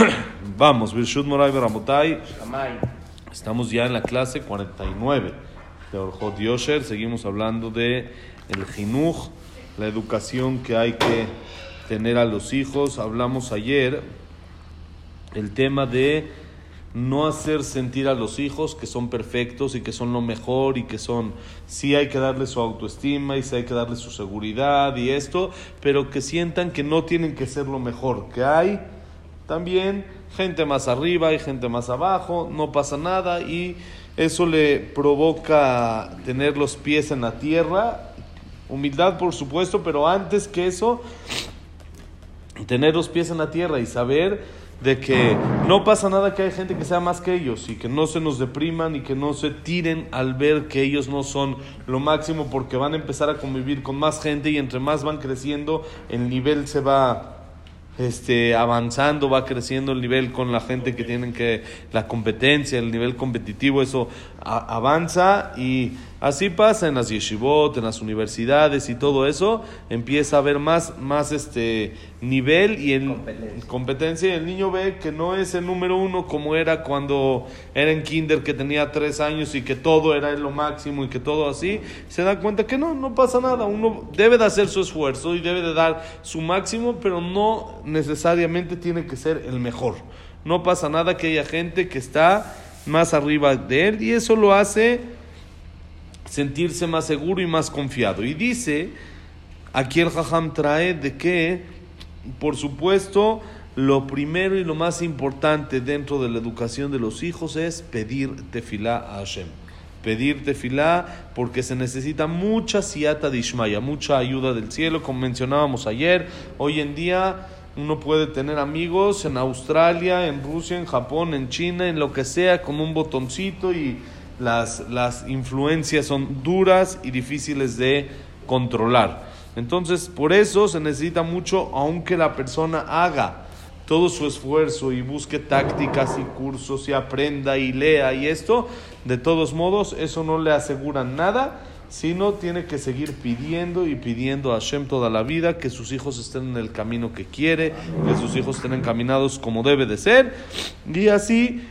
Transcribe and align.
Vamos, 0.56 0.94
Birshut 0.94 1.26
Moray 1.26 1.52
Beramotai. 1.52 2.20
Estamos 3.30 3.70
ya 3.70 3.86
en 3.86 3.92
la 3.92 4.02
clase 4.02 4.40
49 4.40 5.32
de 5.92 5.98
Orjot 5.98 6.38
Yosher. 6.38 6.84
Seguimos 6.84 7.24
hablando 7.24 7.70
de 7.70 8.12
el 8.48 8.64
jinuj, 8.64 9.28
la 9.78 9.86
educación 9.86 10.62
que 10.62 10.76
hay 10.76 10.94
que 10.94 11.26
tener 11.88 12.16
a 12.16 12.24
los 12.24 12.52
hijos. 12.52 12.98
Hablamos 12.98 13.52
ayer 13.52 14.02
el 15.34 15.52
tema 15.52 15.86
de 15.86 16.30
no 16.94 17.26
hacer 17.26 17.62
sentir 17.62 18.08
a 18.08 18.14
los 18.14 18.38
hijos 18.38 18.74
que 18.74 18.86
son 18.86 19.10
perfectos 19.10 19.74
y 19.74 19.80
que 19.80 19.92
son 19.92 20.12
lo 20.12 20.20
mejor 20.20 20.78
y 20.78 20.84
que 20.84 20.98
son, 20.98 21.34
sí 21.66 21.94
hay 21.94 22.08
que 22.08 22.18
darle 22.18 22.46
su 22.46 22.60
autoestima 22.60 23.36
y 23.36 23.42
sí 23.44 23.56
hay 23.56 23.64
que 23.64 23.74
darle 23.74 23.94
su 23.94 24.10
seguridad 24.10 24.96
y 24.96 25.10
esto, 25.10 25.52
pero 25.80 26.10
que 26.10 26.20
sientan 26.20 26.72
que 26.72 26.82
no 26.82 27.04
tienen 27.04 27.36
que 27.36 27.46
ser 27.46 27.66
lo 27.66 27.78
mejor, 27.78 28.28
que 28.34 28.42
hay 28.42 28.80
también 29.50 30.04
gente 30.36 30.64
más 30.64 30.86
arriba 30.86 31.32
y 31.32 31.40
gente 31.40 31.68
más 31.68 31.90
abajo, 31.90 32.48
no 32.52 32.70
pasa 32.70 32.96
nada 32.96 33.40
y 33.40 33.76
eso 34.16 34.46
le 34.46 34.78
provoca 34.78 36.16
tener 36.24 36.56
los 36.56 36.76
pies 36.76 37.10
en 37.10 37.22
la 37.22 37.40
tierra, 37.40 38.12
humildad 38.68 39.18
por 39.18 39.34
supuesto, 39.34 39.82
pero 39.82 40.06
antes 40.06 40.46
que 40.46 40.68
eso, 40.68 41.02
tener 42.68 42.94
los 42.94 43.08
pies 43.08 43.30
en 43.30 43.38
la 43.38 43.50
tierra 43.50 43.80
y 43.80 43.86
saber 43.86 44.44
de 44.84 45.00
que 45.00 45.36
no 45.66 45.82
pasa 45.82 46.08
nada 46.08 46.32
que 46.32 46.42
hay 46.42 46.52
gente 46.52 46.76
que 46.76 46.84
sea 46.84 47.00
más 47.00 47.20
que 47.20 47.34
ellos 47.34 47.68
y 47.68 47.74
que 47.74 47.88
no 47.88 48.06
se 48.06 48.20
nos 48.20 48.38
depriman 48.38 48.94
y 48.94 49.00
que 49.00 49.16
no 49.16 49.34
se 49.34 49.50
tiren 49.50 50.06
al 50.12 50.34
ver 50.34 50.68
que 50.68 50.82
ellos 50.82 51.08
no 51.08 51.24
son 51.24 51.56
lo 51.88 51.98
máximo 51.98 52.46
porque 52.52 52.76
van 52.76 52.92
a 52.92 52.96
empezar 52.96 53.28
a 53.28 53.38
convivir 53.38 53.82
con 53.82 53.96
más 53.96 54.22
gente 54.22 54.48
y 54.48 54.58
entre 54.58 54.78
más 54.78 55.02
van 55.02 55.18
creciendo 55.18 55.84
el 56.08 56.30
nivel 56.30 56.68
se 56.68 56.80
va 56.80 57.39
este, 57.98 58.54
avanzando, 58.54 59.28
va 59.28 59.44
creciendo 59.44 59.92
el 59.92 60.00
nivel 60.00 60.32
con 60.32 60.52
la 60.52 60.60
gente 60.60 60.94
que 60.94 61.04
tienen 61.04 61.32
que, 61.32 61.62
la 61.92 62.06
competencia, 62.06 62.78
el 62.78 62.90
nivel 62.90 63.16
competitivo, 63.16 63.82
eso 63.82 64.08
avanza 64.42 65.52
y 65.56 65.92
así 66.20 66.50
pasa 66.50 66.86
en 66.86 66.94
las 66.94 67.08
yeshivot, 67.08 67.76
en 67.76 67.84
las 67.84 68.00
universidades 68.00 68.88
y 68.88 68.94
todo 68.94 69.26
eso, 69.26 69.64
empieza 69.88 70.36
a 70.36 70.38
haber 70.40 70.58
más, 70.58 70.98
más 70.98 71.32
este 71.32 71.94
nivel 72.20 72.78
y 72.78 72.92
en 72.92 73.14
competencia. 73.66 74.28
y 74.28 74.32
el 74.32 74.46
niño 74.46 74.70
ve 74.70 74.98
que 74.98 75.10
no 75.10 75.34
es 75.34 75.54
el 75.54 75.66
número 75.66 75.96
uno 75.96 76.26
como 76.26 76.54
era 76.54 76.82
cuando 76.82 77.46
era 77.74 77.90
en 77.90 78.02
kinder 78.02 78.42
que 78.42 78.54
tenía 78.54 78.92
tres 78.92 79.20
años 79.20 79.54
y 79.54 79.62
que 79.62 79.74
todo 79.74 80.14
era 80.14 80.32
lo 80.32 80.50
máximo 80.50 81.04
y 81.04 81.08
que 81.08 81.18
todo 81.18 81.48
así, 81.48 81.80
se 82.08 82.22
da 82.22 82.38
cuenta 82.38 82.66
que 82.66 82.76
no, 82.76 82.94
no 82.94 83.14
pasa 83.14 83.40
nada, 83.40 83.64
uno 83.64 84.08
debe 84.14 84.36
de 84.38 84.44
hacer 84.44 84.68
su 84.68 84.80
esfuerzo 84.80 85.34
y 85.34 85.40
debe 85.40 85.62
de 85.62 85.74
dar 85.74 86.04
su 86.22 86.40
máximo, 86.40 86.96
pero 87.00 87.20
no 87.20 87.80
necesariamente 87.84 88.76
tiene 88.76 89.06
que 89.06 89.16
ser 89.16 89.44
el 89.46 89.58
mejor. 89.58 89.96
No 90.44 90.62
pasa 90.62 90.88
nada 90.88 91.16
que 91.16 91.28
haya 91.28 91.44
gente 91.44 91.88
que 91.88 91.98
está 91.98 92.56
más 92.86 93.14
arriba 93.14 93.56
de 93.56 93.88
él 93.88 94.02
y 94.02 94.12
eso 94.12 94.36
lo 94.36 94.54
hace 94.54 95.00
sentirse 96.30 96.86
más 96.86 97.06
seguro 97.06 97.42
y 97.42 97.46
más 97.46 97.70
confiado. 97.70 98.24
Y 98.24 98.34
dice, 98.34 98.90
aquí 99.72 100.00
el 100.00 100.10
Jajam 100.10 100.54
trae 100.54 100.94
de 100.94 101.16
que, 101.16 101.64
por 102.38 102.56
supuesto, 102.56 103.42
lo 103.74 104.06
primero 104.06 104.56
y 104.56 104.64
lo 104.64 104.76
más 104.76 105.02
importante 105.02 105.80
dentro 105.80 106.22
de 106.22 106.28
la 106.30 106.38
educación 106.38 106.92
de 106.92 107.00
los 107.00 107.24
hijos 107.24 107.56
es 107.56 107.82
pedir 107.82 108.30
tefilá 108.52 108.98
a 108.98 109.18
Hashem. 109.18 109.48
Pedir 110.04 110.44
tefilá 110.44 111.30
porque 111.34 111.62
se 111.62 111.74
necesita 111.74 112.26
mucha 112.28 112.80
siata 112.80 113.28
de 113.28 113.38
Ishmaya, 113.38 113.80
mucha 113.80 114.16
ayuda 114.16 114.54
del 114.54 114.70
cielo, 114.70 115.02
como 115.02 115.20
mencionábamos 115.20 115.88
ayer. 115.88 116.28
Hoy 116.58 116.80
en 116.80 116.94
día 116.94 117.48
uno 117.76 117.98
puede 117.98 118.28
tener 118.28 118.58
amigos 118.58 119.24
en 119.24 119.36
Australia, 119.36 120.28
en 120.28 120.42
Rusia, 120.44 120.78
en 120.78 120.86
Japón, 120.86 121.34
en 121.34 121.48
China, 121.48 121.88
en 121.88 121.98
lo 121.98 122.12
que 122.12 122.24
sea, 122.24 122.62
con 122.62 122.80
un 122.80 122.94
botoncito 122.94 123.72
y 123.72 123.98
las, 124.40 124.88
las 124.88 125.28
influencias 125.28 126.06
son 126.06 126.42
duras 126.42 126.98
y 127.02 127.10
difíciles 127.10 127.76
de 127.76 128.08
controlar. 128.46 129.30
Entonces, 129.56 130.08
por 130.08 130.32
eso 130.32 130.68
se 130.68 130.80
necesita 130.80 131.22
mucho, 131.22 131.70
aunque 131.74 132.16
la 132.16 132.34
persona 132.34 132.80
haga 132.80 133.46
todo 133.86 134.08
su 134.08 134.26
esfuerzo 134.26 134.92
y 134.92 135.02
busque 135.02 135.38
tácticas 135.38 136.16
y 136.18 136.22
cursos 136.22 136.88
y 136.88 136.92
aprenda 136.92 137.58
y 137.58 137.72
lea 137.72 138.14
y 138.14 138.26
esto, 138.26 138.68
de 139.04 139.18
todos 139.18 139.52
modos, 139.52 139.96
eso 139.98 140.22
no 140.24 140.38
le 140.38 140.52
asegura 140.52 141.04
nada 141.04 141.66
sino 141.90 142.34
tiene 142.34 142.64
que 142.66 142.78
seguir 142.78 143.14
pidiendo 143.14 143.86
y 143.86 143.96
pidiendo 143.96 144.52
a 144.52 144.60
Hashem 144.60 144.86
toda 144.86 145.10
la 145.10 145.24
vida 145.24 145.58
que 145.58 145.70
sus 145.70 145.90
hijos 145.92 146.18
estén 146.18 146.50
en 146.50 146.56
el 146.56 146.70
camino 146.70 147.12
que 147.12 147.24
quiere, 147.24 147.74
que 148.06 148.16
sus 148.16 148.36
hijos 148.36 148.56
estén 148.56 148.72
encaminados 148.72 149.40
como 149.40 149.64
debe 149.64 149.86
de 149.86 149.98
ser, 149.98 150.34
y 150.92 151.08
así 151.08 151.62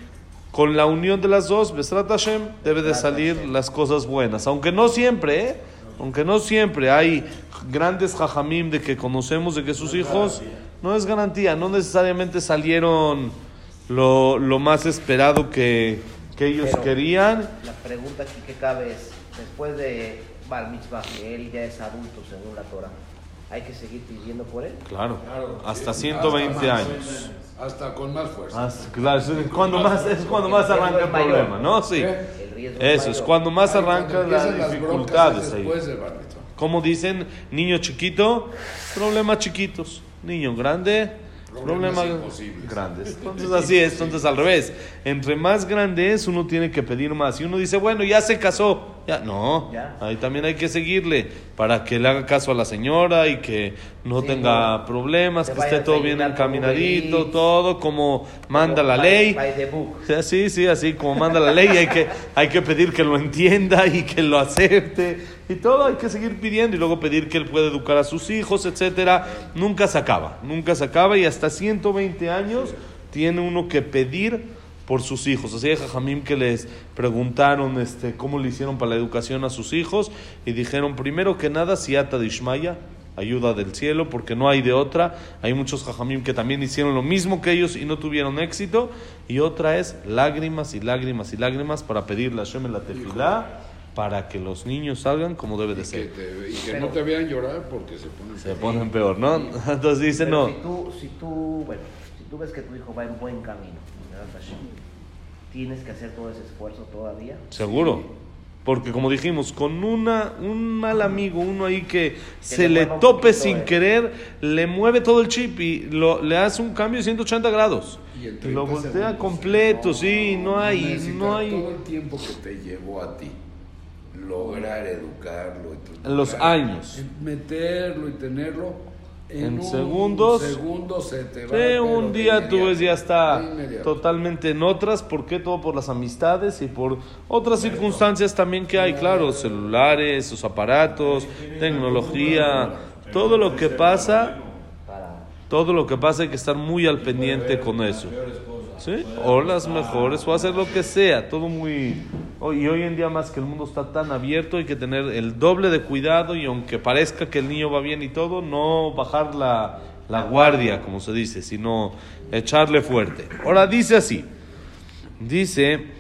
con 0.52 0.76
la 0.76 0.86
unión 0.86 1.22
de 1.22 1.28
las 1.28 1.48
dos, 1.48 1.76
Besrat 1.76 2.08
Hashem, 2.08 2.42
debe 2.64 2.82
de 2.82 2.94
salir 2.94 3.48
las 3.48 3.70
cosas 3.70 4.06
buenas, 4.06 4.48
aunque 4.48 4.72
no 4.72 4.90
siempre, 4.90 5.50
¿eh? 5.50 5.56
aunque 6.00 6.26
no 6.26 6.40
siempre 6.40 6.90
hay 6.90 7.24
grandes 7.70 8.16
jajamim 8.16 8.70
de 8.70 8.82
que 8.82 8.98
conocemos 8.98 9.56
de 9.56 9.64
que 9.64 9.74
sus 9.74 9.94
hijos 9.94 10.42
no 10.82 10.96
es 10.96 11.06
garantía, 11.06 11.56
no 11.56 11.70
necesariamente 11.70 12.42
salieron 12.42 13.32
lo, 13.90 14.40
lo 14.40 14.60
más 14.60 14.86
esperado 14.86 15.50
que, 15.50 16.02
que 16.38 16.48
ellos 16.48 16.70
querían. 16.84 17.50
La 17.64 17.74
pregunta 17.74 18.24
aquí 18.24 18.42
que 18.48 18.54
cabe 18.54 18.94
es 18.94 19.12
después 19.38 19.78
de 19.78 20.22
Bar 20.48 20.72
Mitzvah, 20.72 21.02
que 21.02 21.36
él 21.36 21.52
ya 21.52 21.64
es 21.64 21.80
adulto 21.82 22.22
según 22.30 22.56
la 22.56 22.64
Torah, 22.64 22.90
¿hay 23.50 23.62
que 23.62 23.74
seguir 23.74 24.02
pidiendo 24.02 24.44
por 24.44 24.64
él? 24.64 24.74
Claro, 24.88 25.18
hasta 25.66 25.94
120 25.94 26.72
años. 26.72 27.32
Hasta 27.60 27.94
con 27.94 28.14
más 28.14 28.30
fuerza. 28.30 28.72
claro, 28.94 29.20
es 29.20 29.30
cuando 29.54 29.80
más, 29.80 30.06
es 30.06 30.20
cuando 30.26 30.48
más 30.48 30.70
arranca 30.70 31.04
el 31.04 31.10
problema, 31.10 31.60
¿no? 31.60 31.82
Sí. 31.82 32.06
Eso, 32.80 33.12
es 33.12 33.22
cuando 33.22 33.52
más 33.52 33.76
arranca 33.76 34.24
las 34.24 34.72
dificultades 34.72 35.54
ahí. 35.54 35.70
Como 36.56 36.82
dicen, 36.82 37.28
niño 37.52 37.78
chiquito, 37.78 38.50
problemas 38.96 39.40
chiquitos. 39.40 40.02
Niño 40.24 40.54
grande, 40.56 41.12
problemas, 41.64 42.06
grandes. 42.70 43.18
Entonces 43.18 43.52
así 43.52 43.78
es, 43.78 43.94
entonces 43.94 44.26
al 44.26 44.36
revés. 44.36 44.74
Entre 45.06 45.36
más 45.36 45.66
grande 45.66 46.12
es, 46.12 46.28
uno 46.28 46.46
tiene 46.46 46.70
que 46.70 46.84
pedir 46.84 47.14
más. 47.14 47.40
Y 47.40 47.46
uno 47.46 47.58
dice, 47.58 47.78
bueno, 47.78 48.04
ya 48.04 48.20
se 48.20 48.38
casó. 48.38 48.99
Ya, 49.10 49.20
no, 49.20 49.72
ahí 50.00 50.18
también 50.18 50.46
hay 50.46 50.54
que 50.54 50.70
seguirle 50.70 51.28
para 51.56 51.84
que 51.84 51.98
le 51.98 52.08
haga 52.08 52.28
caso 52.28 52.52
a 52.52 52.54
la 52.54 52.64
señora 52.64 53.28
y 53.28 53.38
que 53.38 53.74
no 54.04 54.22
tenga 54.22 54.86
problemas, 54.86 55.50
que 55.50 55.60
esté 55.60 55.80
todo 55.80 56.00
bien 56.00 56.22
encaminadito, 56.22 57.26
todo 57.26 57.80
como 57.80 58.28
manda 58.50 58.84
la 58.84 58.98
ley. 58.98 59.36
Sí, 60.22 60.52
sí, 60.52 60.68
así 60.68 60.94
como 60.94 61.16
manda 61.16 61.40
la 61.40 61.52
ley, 61.52 61.70
hay 61.70 61.88
que, 61.88 62.08
hay 62.36 62.50
que 62.50 62.62
pedir 62.62 62.94
que 62.94 63.04
lo 63.04 63.18
entienda 63.18 63.88
y 63.88 64.04
que 64.04 64.22
lo 64.22 64.38
acepte. 64.38 65.26
Y 65.50 65.56
todo 65.56 65.86
hay 65.86 65.96
que 65.96 66.08
seguir 66.10 66.40
pidiendo 66.40 66.76
y 66.76 66.80
luego 66.80 67.00
pedir 67.00 67.30
que 67.30 67.40
él 67.40 67.46
pueda 67.46 67.66
educar 67.68 67.98
a 67.98 68.04
sus 68.04 68.30
hijos, 68.30 68.68
etcétera. 68.68 69.28
Nunca 69.56 69.88
se 69.88 69.98
acaba, 69.98 70.38
nunca 70.44 70.76
se 70.76 70.84
acaba 70.84 71.18
y 71.18 71.26
hasta 71.26 71.50
120 71.50 72.30
años 72.30 72.76
tiene 73.10 73.42
uno 73.42 73.68
que 73.68 73.82
pedir 73.82 74.59
por 74.90 75.04
sus 75.04 75.28
hijos. 75.28 75.54
Así 75.54 75.70
hay 75.70 75.76
Jajamim 75.76 76.24
que 76.24 76.36
les 76.36 76.68
preguntaron 76.96 77.80
este, 77.80 78.16
cómo 78.16 78.40
le 78.40 78.50
hicieron 78.50 78.80
para 78.80 78.90
la 78.90 78.96
educación 78.96 79.44
a 79.44 79.52
sus 79.52 79.72
hijos 79.72 80.12
y 80.48 80.52
dijeron, 80.54 80.96
primero 80.96 81.38
que 81.38 81.52
nada, 81.52 81.76
siata 81.76 82.18
de 82.18 82.26
Ishmaya, 82.26 82.76
ayuda 83.16 83.54
del 83.54 83.76
cielo, 83.76 84.10
porque 84.10 84.36
no 84.36 84.50
hay 84.50 84.64
de 84.64 84.74
otra. 84.74 85.16
Hay 85.44 85.54
muchos 85.54 85.84
Jajamim 85.84 86.24
que 86.24 86.34
también 86.34 86.64
hicieron 86.64 86.96
lo 86.96 87.04
mismo 87.04 87.40
que 87.40 87.52
ellos 87.52 87.76
y 87.76 87.86
no 87.86 88.00
tuvieron 88.00 88.40
éxito. 88.40 88.90
Y 89.28 89.38
otra 89.38 89.78
es 89.78 89.96
lágrimas 90.08 90.74
y 90.74 90.80
lágrimas 90.80 91.34
y 91.34 91.38
lágrimas 91.38 91.84
para 91.84 92.08
pedirle 92.08 92.42
a 92.42 92.46
Hashem 92.46 92.72
la 92.74 92.80
tefilá 92.80 93.60
para 93.94 94.28
que 94.28 94.40
los 94.40 94.66
niños 94.66 95.02
salgan 95.02 95.36
como 95.36 95.62
debe 95.62 95.76
de 95.76 95.86
ser. 95.86 96.12
y 96.50 96.56
que 96.66 96.80
no 96.80 96.88
te 96.88 97.04
vean 97.04 97.28
llorar 97.28 97.68
porque 97.70 98.00
se 98.00 98.08
ponen 98.08 98.40
se 98.40 98.56
ponen 98.56 98.90
peor, 98.90 99.20
¿no? 99.20 99.36
Entonces 99.68 100.00
dicen 100.00 100.32
no. 100.32 100.48
Si 100.48 100.54
tú, 100.64 100.94
si 101.00 101.08
tú, 101.10 101.64
bueno, 101.68 101.82
tú 102.30 102.38
ves 102.38 102.52
que 102.52 102.62
tu 102.62 102.76
hijo 102.76 102.94
va 102.94 103.04
en 103.04 103.20
buen 103.20 103.42
camino, 103.42 103.80
¿Tienes 105.52 105.80
que 105.80 105.92
hacer 105.92 106.12
todo 106.12 106.30
ese 106.30 106.42
esfuerzo 106.42 106.84
todavía? 106.92 107.36
Seguro. 107.50 108.04
Porque 108.64 108.92
como 108.92 109.10
dijimos, 109.10 109.52
con 109.52 109.84
una, 109.84 110.34
un 110.40 110.80
mal 110.80 111.02
amigo, 111.02 111.40
uno 111.40 111.66
ahí 111.66 111.82
que, 111.84 112.18
se 112.40 112.70
le, 112.70 112.86
tope 112.86 113.34
sin 113.34 113.62
querer, 113.62 114.14
le 114.42 114.68
mueve 114.68 115.02
todo 115.02 115.22
el 115.22 115.28
chip 115.28 115.60
y 115.60 115.88
lo, 115.90 116.22
le 116.22 116.38
hace 116.38 116.62
un 116.62 116.76
cambio 116.76 117.00
de 117.00 117.04
180 117.06 117.50
grados. 117.50 118.00
Y, 118.22 118.48
lo 118.50 118.68
voltea 118.68 119.18
completo, 119.18 119.92
sí, 119.92 120.38
no 120.38 120.60
hay, 120.60 121.14
no 121.16 121.36
hay... 121.36 121.50
Todo 121.50 121.72
el 121.72 121.84
tiempo 121.84 122.18
que 122.18 122.34
te 122.44 122.56
llevó 122.62 123.02
a 123.02 123.18
ti 123.18 123.32
lograr 124.28 124.86
educarlo. 124.86 125.76
En 126.04 126.18
los 126.18 126.34
años. 126.36 127.02
Meterlo 127.22 128.08
y 128.08 128.12
tenerlo 128.14 128.76
en, 129.30 129.64
segundos. 129.64 130.42
se 131.08 131.24
te 131.26 131.80
un 131.80 132.12
día 132.12 132.50
tú 132.50 132.66
ves 132.66 132.80
ya 132.80 132.94
está 132.94 133.42
totalmente 133.84 134.50
en 134.50 134.64
otras. 134.64 135.04
¿Por 135.04 135.26
qué? 135.26 135.40
Todo 135.40 135.62
por 135.62 135.76
las 135.76 135.90
amistades 135.90 136.62
y 136.62 136.68
por 136.68 136.98
otras 137.28 137.60
circunstancias 137.62 138.34
también 138.34 138.66
que 138.66 138.80
hay, 138.80 138.94
claro, 138.94 139.32
celulares, 139.32 140.26
sus 140.26 140.44
aparatos, 140.44 141.28
tecnología, 141.60 142.74
todo 143.12 143.38
lo 143.38 143.56
que 143.56 143.70
pasa 143.70 144.38
Todo 145.48 145.74
lo 145.74 145.88
que 145.88 145.98
pasa 145.98 146.24
hay 146.24 146.30
que 146.30 146.36
estar 146.36 146.56
muy 146.56 146.86
al 146.86 147.02
pendiente 147.02 147.60
con 147.60 147.82
eso. 147.82 148.08
¿Sí? 148.78 149.04
O 149.26 149.42
las 149.42 149.68
mejores, 149.68 150.26
o 150.28 150.34
hacer 150.34 150.56
lo 150.56 150.66
que 150.72 150.84
sea, 150.84 151.28
todo 151.28 151.50
muy... 151.50 151.96
Y 152.42 152.68
hoy 152.68 152.84
en 152.84 152.96
día 152.96 153.10
más 153.10 153.32
que 153.32 153.42
el 153.42 153.46
mundo 153.46 153.66
está 153.66 153.92
tan 153.92 154.12
abierto, 154.12 154.58
hay 154.58 154.66
que 154.66 154.78
tener 154.78 155.06
el 155.06 155.40
doble 155.40 155.70
de 155.70 155.82
cuidado 155.82 156.36
y 156.36 156.46
aunque 156.46 156.80
parezca 156.80 157.30
que 157.30 157.40
el 157.40 157.50
niño 157.50 157.70
va 157.70 157.82
bien 157.82 158.02
y 158.02 158.08
todo, 158.08 158.42
no 158.42 158.94
bajar 158.94 159.36
la, 159.36 159.80
la 160.08 160.24
guardia, 160.24 160.82
como 160.82 161.02
se 161.02 161.12
dice, 161.12 161.42
sino 161.42 161.92
echarle 162.32 162.82
fuerte. 162.82 163.28
Ahora 163.44 163.68
dice 163.68 163.96
así, 163.96 164.24
dice... 165.20 166.00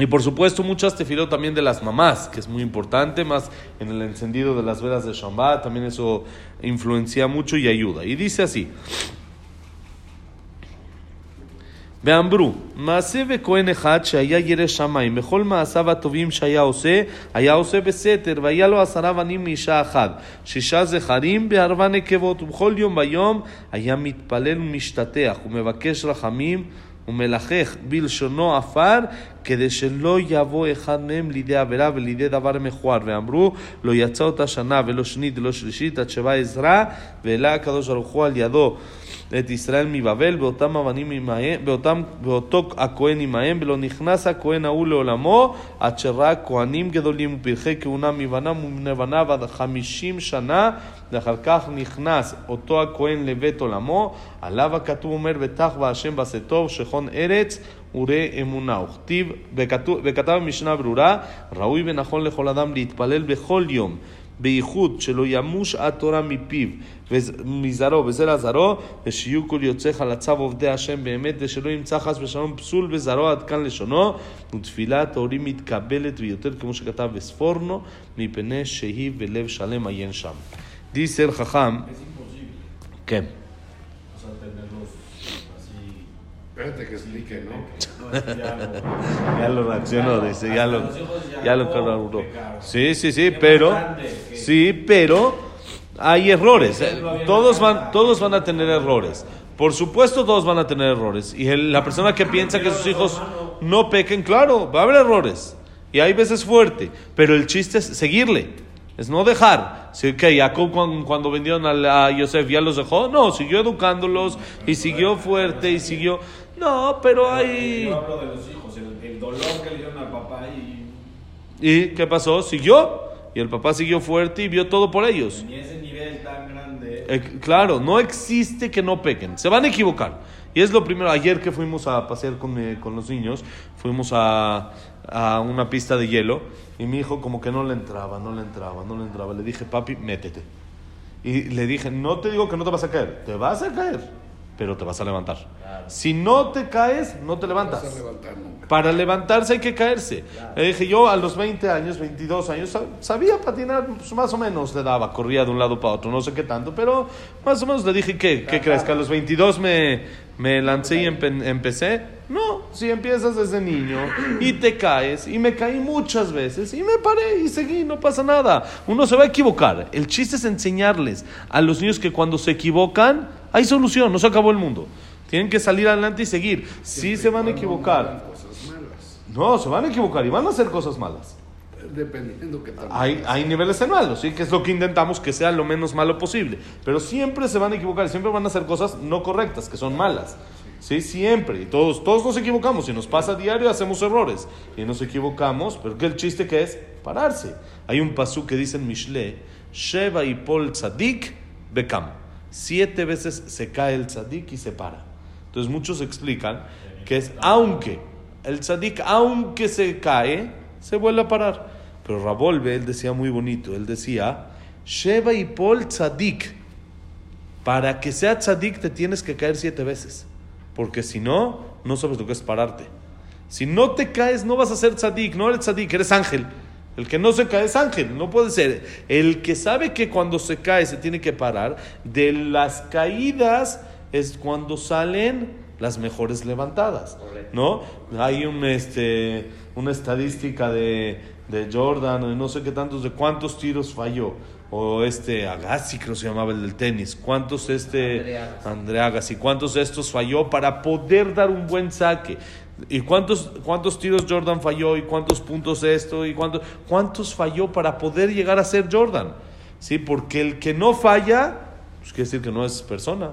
Y 0.00 0.06
por 0.06 0.22
supuesto 0.22 0.62
muchas 0.62 0.94
tefilot 0.94 1.28
también 1.28 1.54
de 1.56 1.62
las 1.62 1.82
mamás, 1.82 2.28
que 2.28 2.38
es 2.38 2.46
muy 2.46 2.62
importante, 2.62 3.24
más 3.24 3.50
en 3.80 3.88
el 3.88 4.00
encendido 4.02 4.54
de 4.54 4.62
las 4.62 4.80
velas 4.80 5.04
de 5.04 5.12
Shabbat, 5.12 5.64
también 5.64 5.86
eso 5.86 6.24
influencia 6.62 7.26
mucho 7.26 7.56
y 7.56 7.66
ayuda. 7.66 8.04
Y 8.04 8.14
dice 8.14 8.44
así, 8.44 8.68
ואמרו, 12.04 12.52
מעשה 12.76 13.22
וכהן 13.28 13.68
אחד 13.68 14.00
שהיה 14.04 14.38
ירא 14.38 14.66
שמיים, 14.66 15.14
בכל 15.14 15.44
מעשיו 15.44 15.90
הטובים 15.90 16.30
שהיה 16.30 16.60
עושה, 16.60 17.02
היה 17.34 17.52
עושה 17.52 17.80
בסתר, 17.80 18.34
והיה 18.42 18.66
לו 18.66 18.80
עשרה 18.80 19.12
בנים 19.12 19.44
מאישה 19.44 19.80
אחת, 19.80 20.22
שישה 20.44 20.84
זכרים 20.84 21.48
בארבע 21.48 21.88
נקבות, 21.88 22.42
ובכל 22.42 22.74
יום 22.76 22.96
ויום 22.96 23.42
היה 23.72 23.96
מתפלל 23.96 24.58
ומשתטח, 24.58 25.36
ומבקש 25.46 26.04
רחמים, 26.04 26.64
ומלחך 27.08 27.76
בלשונו 27.88 28.56
עפר, 28.56 28.98
כדי 29.47 29.69
שלא 29.69 30.17
יבוא 30.29 30.67
אחד 30.71 31.01
מהם 31.01 31.31
לידי 31.31 31.55
עבירה 31.55 31.91
ולידי 31.95 32.29
דבר 32.29 32.51
מכוער. 32.59 32.99
ואמרו, 33.05 33.51
לא 33.83 33.93
יצא 33.95 34.23
אותה 34.23 34.47
שנה 34.47 34.81
ולא 34.85 35.03
שנית 35.03 35.37
ולא 35.37 35.51
שלישית, 35.51 35.99
עד 35.99 36.09
שבא 36.09 36.31
עזרא, 36.31 36.83
והעלה 37.25 37.53
הקדוש 37.53 37.87
ברוך 37.87 38.07
הוא 38.07 38.25
על 38.25 38.37
ידו. 38.37 38.77
את 39.39 39.49
ישראל 39.49 39.87
מבבל, 39.87 40.35
באותם 40.35 40.77
אבנים 40.77 41.11
עמהם, 41.11 41.65
באותם, 41.65 42.01
באותו 42.21 42.69
הכהן 42.77 43.19
עמהם, 43.19 43.57
ולא 43.61 43.77
נכנס 43.77 44.27
הכהן 44.27 44.65
ההוא 44.65 44.87
לעולמו, 44.87 45.55
עד 45.79 45.99
שראה 45.99 46.35
כהנים 46.35 46.89
גדולים 46.89 47.37
ופרחי 47.39 47.75
כהונה 47.81 48.11
מבנם 48.11 48.65
ומבני 48.65 48.95
בניו 48.95 49.33
עד 49.33 49.45
חמישים 49.45 50.19
שנה, 50.19 50.71
ואחר 51.11 51.35
כך 51.43 51.69
נכנס 51.75 52.35
אותו 52.49 52.81
הכהן 52.81 53.25
לבית 53.25 53.61
עולמו, 53.61 54.15
עליו 54.41 54.75
הכתוב 54.75 55.11
אומר, 55.11 55.33
בטח 55.41 55.71
בהשם 55.79 56.15
בעשה 56.15 56.39
טוב, 56.39 56.69
שכון 56.69 57.09
ארץ 57.13 57.59
וראה 57.95 58.29
אמונה. 58.41 58.83
וכתיב, 58.83 59.27
וכתב 60.03 60.39
במשנה 60.41 60.75
ברורה, 60.75 61.17
ראוי 61.55 61.83
ונכון 61.85 62.23
לכל 62.23 62.47
אדם 62.47 62.73
להתפלל 62.73 63.21
בכל 63.21 63.65
יום. 63.69 63.97
בייחוד 64.39 65.01
שלא 65.01 65.23
ימוש 65.27 65.75
התורה 65.75 66.21
מפיו 66.21 66.67
מזרעו 67.45 68.05
וזרע 68.05 68.37
זרעו, 68.37 68.75
ושיהיו 69.05 69.47
כל 69.47 69.59
יוצאיך 69.61 70.01
לצו 70.01 70.31
עובדי 70.31 70.67
השם 70.67 71.03
באמת, 71.03 71.35
ושלא 71.39 71.69
ימצא 71.69 71.99
חס 71.99 72.17
ושלום 72.21 72.55
פסול 72.57 72.87
בזרעו 72.87 73.27
עד 73.27 73.43
כאן 73.43 73.63
לשונו, 73.63 74.13
ותפילת 74.55 75.15
ההורים 75.15 75.45
מתקבלת 75.45 76.19
ויותר 76.19 76.53
כמו 76.59 76.73
שכתב 76.73 77.09
בספורנו, 77.13 77.81
מפני 78.17 78.65
שהיא 78.65 79.11
בלב 79.17 79.47
שלם 79.47 79.87
עיין 79.87 80.13
שם. 80.13 80.33
דיסר 80.93 81.31
חכם, 81.31 81.77
כן. 83.05 83.23
Espérate 86.58 86.88
que 86.88 86.94
explique, 86.96 87.44
¿no? 87.44 88.10
ya 89.38 89.48
lo 89.48 89.70
reaccionó, 89.70 90.20
dice, 90.22 90.52
ya 90.52 90.66
lo, 90.66 90.90
ya 91.44 91.54
lo 91.54 91.70
cargó. 91.70 92.24
Sí, 92.58 92.96
sí, 92.96 93.12
sí, 93.12 93.30
pero, 93.30 93.76
sí, 94.34 94.72
pero 94.72 95.38
hay 95.96 96.32
errores. 96.32 96.82
Todos 97.26 97.60
van, 97.60 97.92
todos 97.92 98.18
van 98.18 98.34
a 98.34 98.42
tener 98.42 98.68
errores. 98.68 99.24
Por 99.56 99.72
supuesto, 99.72 100.24
todos 100.24 100.44
van 100.44 100.58
a 100.58 100.66
tener 100.66 100.88
errores. 100.88 101.32
Y 101.32 101.44
la 101.44 101.84
persona 101.84 102.12
que 102.12 102.26
piensa 102.26 102.60
que 102.60 102.72
sus 102.72 102.88
hijos 102.88 103.22
no 103.60 103.88
pequen, 103.88 104.24
claro, 104.24 104.68
va 104.72 104.80
a 104.80 104.82
haber 104.82 104.96
errores. 104.96 105.56
Y 105.92 106.00
hay 106.00 106.12
veces 106.12 106.44
fuerte. 106.44 106.90
Pero 107.14 107.36
el 107.36 107.46
chiste 107.46 107.78
es 107.78 107.84
seguirle. 107.84 108.50
Es 108.96 109.08
no 109.08 109.22
dejar. 109.22 109.90
Sí, 109.92 110.14
que 110.14 110.36
Jacob 110.36 110.72
cuando, 110.72 111.06
cuando 111.06 111.30
vendieron 111.30 111.64
a, 111.64 112.06
a 112.06 112.10
Yosef 112.10 112.48
ya 112.48 112.60
los 112.60 112.74
dejó. 112.74 113.06
No, 113.06 113.30
siguió 113.30 113.60
educándolos 113.60 114.36
y 114.66 114.74
siguió 114.74 115.16
fuerte 115.16 115.70
y 115.70 115.78
siguió. 115.78 116.18
No, 116.58 116.98
pero 117.02 117.30
hay. 117.30 117.84
Yo 117.84 117.96
hablo 117.96 118.18
de 118.18 118.26
los 118.26 118.50
hijos, 118.50 118.76
el, 118.76 118.98
el 119.02 119.20
dolor 119.20 119.40
que 119.62 119.70
le 119.70 119.76
dieron 119.76 119.98
al 119.98 120.10
papá 120.10 120.46
y. 120.48 120.86
¿Y 121.60 121.88
qué 121.88 122.06
pasó? 122.06 122.42
Siguió. 122.42 123.06
Y 123.34 123.40
el 123.40 123.48
papá 123.48 123.74
siguió 123.74 124.00
fuerte 124.00 124.42
y 124.42 124.48
vio 124.48 124.68
todo 124.68 124.90
por 124.90 125.04
ellos. 125.04 125.44
Ni 125.46 125.56
ese 125.56 125.80
nivel 125.80 126.22
tan 126.22 126.48
grande. 126.48 127.06
Eh, 127.08 127.38
claro, 127.40 127.78
no 127.78 128.00
existe 128.00 128.70
que 128.70 128.82
no 128.82 129.02
pequen. 129.02 129.38
Se 129.38 129.48
van 129.48 129.64
a 129.64 129.68
equivocar. 129.68 130.20
Y 130.54 130.62
es 130.62 130.72
lo 130.72 130.82
primero. 130.82 131.10
Ayer 131.10 131.40
que 131.40 131.52
fuimos 131.52 131.86
a 131.86 132.06
pasear 132.08 132.38
con, 132.38 132.58
eh, 132.58 132.78
con 132.80 132.96
los 132.96 133.08
niños, 133.10 133.44
fuimos 133.76 134.10
a, 134.12 134.72
a 135.06 135.40
una 135.40 135.70
pista 135.70 135.96
de 135.96 136.08
hielo. 136.08 136.40
Y 136.78 136.86
mi 136.86 136.98
hijo, 136.98 137.20
como 137.20 137.40
que 137.40 137.52
no 137.52 137.62
le 137.64 137.74
entraba, 137.74 138.18
no 138.18 138.34
le 138.34 138.42
entraba, 138.42 138.84
no 138.84 138.96
le 138.96 139.04
entraba. 139.04 139.34
Le 139.34 139.42
dije, 139.42 139.64
papi, 139.64 139.96
métete. 139.96 140.42
Y 141.22 141.42
le 141.44 141.66
dije, 141.66 141.90
no 141.90 142.20
te 142.20 142.30
digo 142.30 142.48
que 142.48 142.56
no 142.56 142.64
te 142.64 142.70
vas 142.70 142.84
a 142.84 142.90
caer, 142.90 143.22
te 143.26 143.34
vas 143.34 143.62
a 143.62 143.72
caer 143.72 144.27
pero 144.58 144.76
te 144.76 144.84
vas 144.84 145.00
a 145.00 145.04
levantar. 145.04 145.38
Si 145.86 146.12
no 146.12 146.48
te 146.48 146.68
caes, 146.68 147.16
no 147.22 147.38
te 147.38 147.46
levantas. 147.46 147.82
No 147.84 147.88
vas 147.90 147.96
a 147.96 147.98
levantar 148.00 148.36
nunca. 148.36 148.68
Para 148.68 148.92
levantarse 148.92 149.54
hay 149.54 149.58
que 149.60 149.74
caerse. 149.74 150.24
Le 150.56 150.64
dije, 150.64 150.86
yo 150.86 151.08
a 151.08 151.16
los 151.16 151.36
20 151.36 151.70
años, 151.70 151.98
22 151.98 152.50
años, 152.50 152.74
sab- 152.74 152.86
sabía 153.00 153.40
patinar, 153.40 153.86
pues, 153.86 154.12
más 154.12 154.30
o 154.34 154.36
menos 154.36 154.74
le 154.74 154.82
daba, 154.82 155.12
corría 155.12 155.44
de 155.44 155.50
un 155.52 155.58
lado 155.58 155.80
para 155.80 155.94
otro, 155.94 156.10
no 156.10 156.20
sé 156.20 156.32
qué 156.34 156.42
tanto, 156.42 156.74
pero 156.74 157.08
más 157.46 157.62
o 157.62 157.66
menos 157.66 157.84
le 157.86 157.92
dije, 157.94 158.18
¿qué, 158.18 158.44
¿qué 158.44 158.60
crees? 158.60 158.82
¿Que 158.82 158.92
a 158.92 158.94
los 158.96 159.08
22 159.08 159.58
me, 159.60 160.02
me 160.38 160.62
lancé 160.62 161.02
y 161.02 161.06
empe- 161.06 161.44
empecé? 161.46 162.02
No, 162.28 162.62
si 162.72 162.90
empiezas 162.90 163.36
desde 163.36 163.60
niño 163.60 163.98
y 164.40 164.52
te 164.54 164.76
caes, 164.76 165.26
y 165.26 165.38
me 165.38 165.54
caí 165.56 165.78
muchas 165.80 166.30
veces, 166.32 166.72
y 166.74 166.82
me 166.82 166.98
paré 167.02 167.38
y 167.42 167.48
seguí, 167.48 167.84
no 167.84 167.98
pasa 167.98 168.22
nada. 168.22 168.64
Uno 168.86 169.06
se 169.06 169.16
va 169.16 169.24
a 169.24 169.26
equivocar. 169.26 169.88
El 169.92 170.06
chiste 170.06 170.36
es 170.36 170.44
enseñarles 170.44 171.24
a 171.48 171.60
los 171.62 171.80
niños 171.80 171.98
que 171.98 172.12
cuando 172.12 172.36
se 172.38 172.50
equivocan, 172.50 173.28
hay 173.50 173.64
solución, 173.64 174.12
no 174.12 174.18
se 174.18 174.26
acabó 174.26 174.50
el 174.50 174.58
mundo. 174.58 174.86
Tienen 175.30 175.48
que 175.50 175.58
salir 175.58 175.88
adelante 175.88 176.22
y 176.22 176.26
seguir. 176.26 176.68
Sí 176.82 177.16
se 177.16 177.30
van 177.30 177.46
a 177.46 177.50
equivocar. 177.50 178.24
No, 179.34 179.58
se 179.58 179.68
van 179.68 179.84
a 179.84 179.88
equivocar 179.88 180.24
y 180.24 180.30
van 180.30 180.46
a 180.46 180.50
hacer 180.50 180.66
cosas 180.66 180.98
malas. 180.98 181.36
Dependiendo 181.94 182.62
que 182.62 182.72
también. 182.72 182.92
Hay, 182.92 183.22
hay 183.26 183.44
niveles 183.44 183.78
de 183.78 183.86
malos, 183.86 184.20
¿sí? 184.20 184.32
que 184.32 184.42
es 184.42 184.50
lo 184.50 184.62
que 184.62 184.70
intentamos 184.70 185.20
que 185.20 185.32
sea 185.32 185.50
lo 185.52 185.64
menos 185.64 185.94
malo 185.94 186.18
posible. 186.18 186.58
Pero 186.84 187.00
siempre 187.00 187.48
se 187.48 187.58
van 187.58 187.72
a 187.72 187.76
equivocar 187.76 188.06
y 188.06 188.08
siempre 188.08 188.30
van 188.30 188.44
a 188.44 188.48
hacer 188.48 188.66
cosas 188.66 188.98
no 188.98 189.22
correctas, 189.22 189.68
que 189.68 189.76
son 189.76 189.96
malas. 189.96 190.36
Sí, 190.80 191.00
siempre. 191.00 191.62
Y 191.62 191.64
todos, 191.64 192.04
todos 192.04 192.24
nos 192.24 192.36
equivocamos. 192.36 192.86
Si 192.86 192.92
nos 192.92 193.06
pasa 193.06 193.32
a 193.32 193.34
diario, 193.34 193.68
hacemos 193.68 194.00
errores. 194.02 194.48
Y 194.76 194.82
nos 194.84 195.02
equivocamos, 195.02 195.78
pero 195.82 195.98
que 195.98 196.06
el 196.06 196.16
chiste 196.16 196.46
que 196.46 196.62
es 196.62 196.78
pararse. 197.02 197.54
Hay 197.86 198.00
un 198.00 198.14
pasú 198.14 198.46
que 198.46 198.56
dice 198.56 198.76
en 198.76 198.86
Mishle, 198.86 199.38
Sheva 199.72 200.24
y 200.24 200.34
Pol 200.34 200.72
Tzadik 200.72 201.34
Bekam. 201.72 202.10
Siete 202.50 203.04
veces 203.04 203.44
se 203.46 203.70
cae 203.70 203.94
el 203.94 204.06
tzadik 204.06 204.52
y 204.52 204.56
se 204.56 204.72
para. 204.72 205.04
Entonces 205.46 205.70
muchos 205.70 206.00
explican 206.00 206.64
que 207.04 207.16
es 207.16 207.32
aunque 207.40 208.00
el 208.44 208.60
tzadik, 208.60 209.00
aunque 209.04 209.68
se 209.68 209.98
cae, 209.98 210.50
se 210.80 210.96
vuelve 210.96 211.22
a 211.22 211.28
parar. 211.28 211.68
Pero 212.06 212.24
Rabolve, 212.24 212.74
él 212.74 212.86
decía 212.86 213.12
muy 213.12 213.30
bonito, 213.30 213.74
él 213.74 213.86
decía, 213.86 214.46
Sheva 214.86 215.34
y 215.34 215.44
Pol 215.44 215.86
tzadik. 215.86 216.54
Para 217.64 218.00
que 218.00 218.12
sea 218.12 218.38
tzadik 218.38 218.78
te 218.78 218.88
tienes 218.88 219.22
que 219.22 219.36
caer 219.36 219.56
siete 219.56 219.84
veces. 219.84 220.26
Porque 220.74 221.02
si 221.02 221.20
no, 221.20 221.66
no 221.84 221.96
sabes 221.96 222.18
lo 222.18 222.26
que 222.26 222.32
es 222.32 222.40
pararte. 222.40 222.84
Si 223.48 223.66
no 223.66 223.92
te 223.92 224.12
caes, 224.12 224.44
no 224.44 224.56
vas 224.56 224.70
a 224.70 224.76
ser 224.76 224.94
tzadik, 224.94 225.34
no 225.34 225.48
eres 225.48 225.60
tzadik, 225.60 225.92
eres 225.92 226.12
ángel. 226.12 226.46
El 226.96 227.06
que 227.06 227.18
no 227.18 227.32
se 227.32 227.46
cae 227.46 227.66
es 227.66 227.76
ángel, 227.76 228.16
no 228.16 228.28
puede 228.28 228.50
ser. 228.50 228.84
El 229.08 229.42
que 229.42 229.54
sabe 229.54 229.92
que 229.92 230.08
cuando 230.08 230.38
se 230.38 230.56
cae 230.56 230.84
se 230.84 230.96
tiene 230.96 231.20
que 231.20 231.32
parar, 231.32 231.76
de 232.04 232.32
las 232.32 232.80
caídas 232.90 233.82
es 234.12 234.36
cuando 234.36 234.76
salen 234.76 235.52
las 235.78 235.98
mejores 235.98 236.44
levantadas. 236.44 237.16
¿No? 237.52 237.82
Hay 238.18 238.44
un, 238.44 238.64
este, 238.64 239.50
una 239.78 239.92
estadística 239.92 240.70
de, 240.70 241.20
de 241.48 241.68
Jordan, 241.72 242.24
o 242.24 242.34
no 242.34 242.48
sé 242.48 242.62
qué 242.62 242.72
tantos, 242.72 243.04
de 243.04 243.10
cuántos 243.10 243.58
tiros 243.58 243.94
falló. 243.94 244.34
O 244.70 245.04
este 245.04 245.48
Agassi, 245.48 245.98
creo 245.98 246.12
que 246.12 246.20
se 246.20 246.26
llamaba 246.26 246.52
el 246.52 246.60
del 246.60 246.74
tenis. 246.74 247.16
¿Cuántos 247.16 247.70
este 247.70 248.18
André 248.18 248.38
Agassi. 248.38 248.68
André 248.68 249.00
Agassi, 249.00 249.36
cuántos 249.36 249.74
de 249.74 249.82
estos 249.82 250.10
falló 250.10 250.50
para 250.50 250.82
poder 250.82 251.32
dar 251.32 251.48
un 251.48 251.66
buen 251.66 251.90
saque? 251.92 252.36
¿Y 252.88 253.00
cuántos, 253.00 253.52
cuántos 253.64 253.98
tiros 253.98 254.26
Jordan 254.28 254.60
falló? 254.60 254.96
¿Y 254.96 255.02
cuántos 255.02 255.40
puntos 255.40 255.82
esto? 255.84 256.26
¿Y 256.26 256.34
cuántos, 256.34 256.62
cuántos 256.86 257.34
falló 257.34 257.72
para 257.72 257.96
poder 257.98 258.34
llegar 258.34 258.58
a 258.58 258.64
ser 258.64 258.88
Jordan? 258.92 259.32
¿Sí? 259.78 259.98
Porque 259.98 260.40
el 260.40 260.58
que 260.58 260.74
no 260.74 260.92
falla, 260.92 261.56
pues 262.00 262.12
quiere 262.12 262.24
decir 262.24 262.42
que 262.42 262.50
no 262.50 262.64
es 262.64 262.82
persona. 262.82 263.30